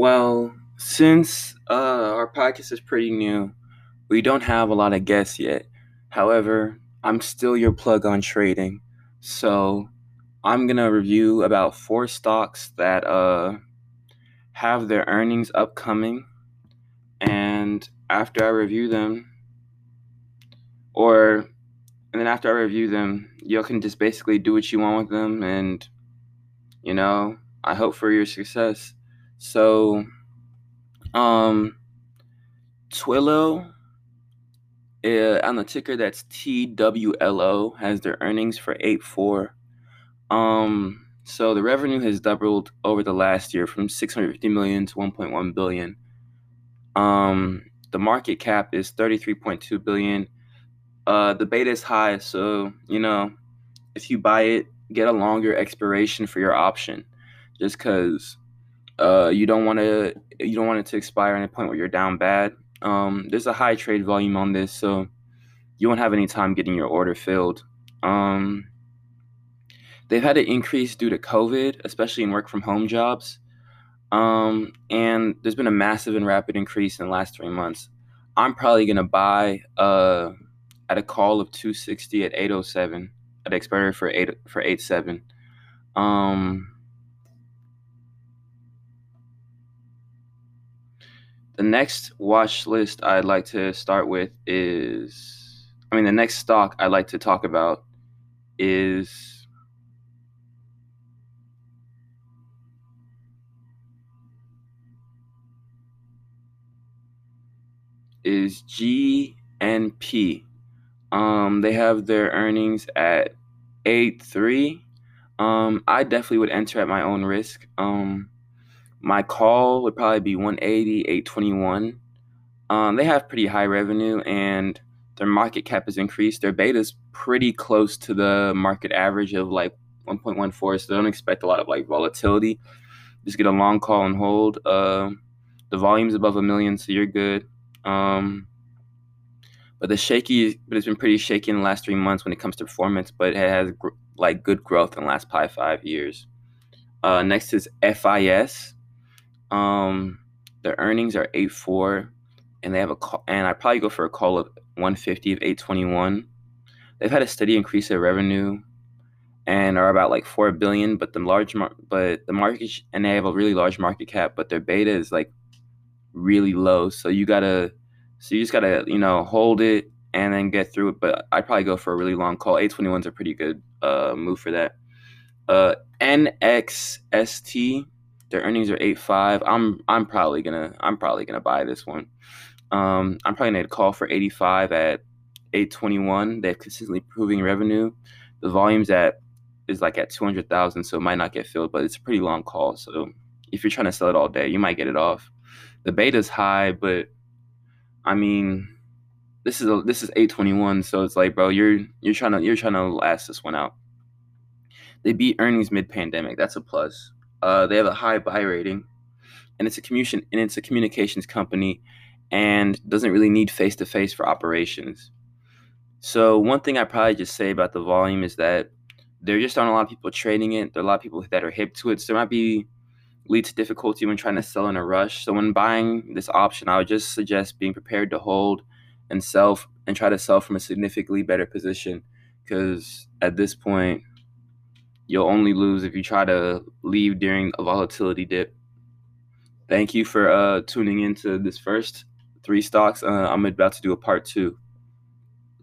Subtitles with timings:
[0.00, 3.52] Well, since uh, our podcast is pretty new,
[4.08, 5.66] we don't have a lot of guests yet.
[6.08, 8.80] However, I'm still your plug on trading.
[9.18, 9.88] So
[10.44, 13.54] I'm going to review about four stocks that uh,
[14.52, 16.26] have their earnings upcoming.
[17.20, 19.28] And after I review them,
[20.94, 21.50] or
[22.12, 25.10] and then after I review them, you can just basically do what you want with
[25.10, 25.42] them.
[25.42, 25.88] And,
[26.84, 28.94] you know, I hope for your success.
[29.38, 30.04] So,
[31.14, 31.76] um,
[32.90, 33.72] Twilio
[35.04, 39.54] uh, on the ticker that's TWLO has their earnings for 8 4.
[40.30, 45.54] Um, so the revenue has doubled over the last year from 650 million to 1.1
[45.54, 45.96] billion.
[46.96, 50.28] Um, the market cap is 33.2 billion.
[51.06, 53.32] Uh, the beta is high, so you know
[53.94, 57.04] if you buy it, get a longer expiration for your option,
[57.58, 58.36] just because
[58.98, 61.76] uh, you don't want to you don't want it to expire at a point where
[61.76, 62.54] you're down bad.
[62.82, 65.08] Um, there's a high trade volume on this, so
[65.78, 67.64] you won't have any time getting your order filled.
[68.02, 68.68] Um,
[70.08, 73.38] they've had an increase due to COVID, especially in work from home jobs.
[74.10, 77.88] Um, and there's been a massive and rapid increase in the last three months.
[78.36, 80.30] I'm probably gonna buy uh,
[80.88, 83.10] at a call of 260 at 807
[83.46, 85.22] at expiry for eight for 87.
[85.96, 86.72] Um,
[91.58, 96.74] The next watch list I'd like to start with is I mean the next stock
[96.78, 97.84] I'd like to talk about
[98.58, 99.46] is
[108.24, 110.44] is GNP.
[111.12, 113.34] Um, they have their earnings at
[113.86, 114.84] eight three.
[115.38, 117.66] Um, I definitely would enter at my own risk.
[117.78, 118.30] Um,
[119.00, 122.00] my call would probably be 180, 821.
[122.70, 124.80] Um, they have pretty high revenue and
[125.16, 126.42] their market cap has increased.
[126.42, 129.76] Their beta is pretty close to the market average of like
[130.06, 132.58] 1.14, so don't expect a lot of like volatility.
[133.24, 134.58] Just get a long call and hold.
[134.64, 135.10] Uh,
[135.70, 137.46] the volume's above a million, so you're good.
[137.84, 138.46] Um,
[139.80, 142.38] but the shaky, but it's been pretty shaky in the last three months when it
[142.38, 143.10] comes to performance.
[143.10, 146.26] But it has gr- like good growth in the last probably five years.
[147.02, 148.74] Uh, next is FIS.
[149.50, 150.18] Um,
[150.62, 152.12] their earnings are eight four,
[152.62, 155.32] and they have a call, and I probably go for a call of one fifty
[155.32, 156.26] of eight twenty one.
[156.98, 158.60] They've had a steady increase in revenue,
[159.46, 160.96] and are about like four billion.
[160.96, 164.32] But the large, mar- but the market, and they have a really large market cap,
[164.36, 165.32] but their beta is like
[166.12, 166.88] really low.
[166.90, 167.72] So you gotta,
[168.18, 171.00] so you just gotta, you know, hold it and then get through it.
[171.00, 172.58] But I'd probably go for a really long call.
[172.58, 174.72] Eight twenty one's a pretty good uh move for that.
[175.48, 177.86] Uh, NXST
[178.30, 179.42] their earnings are eight five.
[179.46, 182.06] I'm I'm probably gonna I'm probably gonna buy this one.
[182.70, 185.00] Um, I'm probably gonna call for 85 at
[185.54, 186.42] 821.
[186.42, 187.92] They're consistently improving revenue.
[188.40, 189.20] The volume's at
[189.68, 192.42] is like at 200,000, so it might not get filled, but it's a pretty long
[192.42, 192.76] call.
[192.76, 193.10] So
[193.52, 195.30] if you're trying to sell it all day, you might get it off.
[195.84, 197.08] The beta's high, but
[198.04, 198.68] I mean,
[199.44, 202.56] this is a, this is 821, so it's like, bro, you're you're trying to you're
[202.56, 203.74] trying to last this one out.
[205.02, 206.36] They beat earnings mid pandemic.
[206.36, 207.12] That's a plus.
[207.42, 208.84] Uh, they have a high buy rating,
[209.58, 211.82] and it's a communication and it's a communications company,
[212.30, 215.10] and doesn't really need face to face for operations.
[216.00, 218.70] So one thing I probably just say about the volume is that
[219.20, 220.72] there just aren't a lot of people trading it.
[220.72, 222.00] There are a lot of people that are hip to it.
[222.00, 222.66] So there might be
[223.28, 225.24] lead to difficulty when trying to sell in a rush.
[225.24, 228.62] So when buying this option, I would just suggest being prepared to hold
[229.10, 232.02] and sell and try to sell from a significantly better position
[232.44, 234.02] because at this point
[235.08, 238.54] You'll only lose if you try to leave during a volatility dip.
[239.68, 242.04] Thank you for uh, tuning into this first
[242.42, 243.02] three stocks.
[243.02, 244.58] Uh, I'm about to do a part two.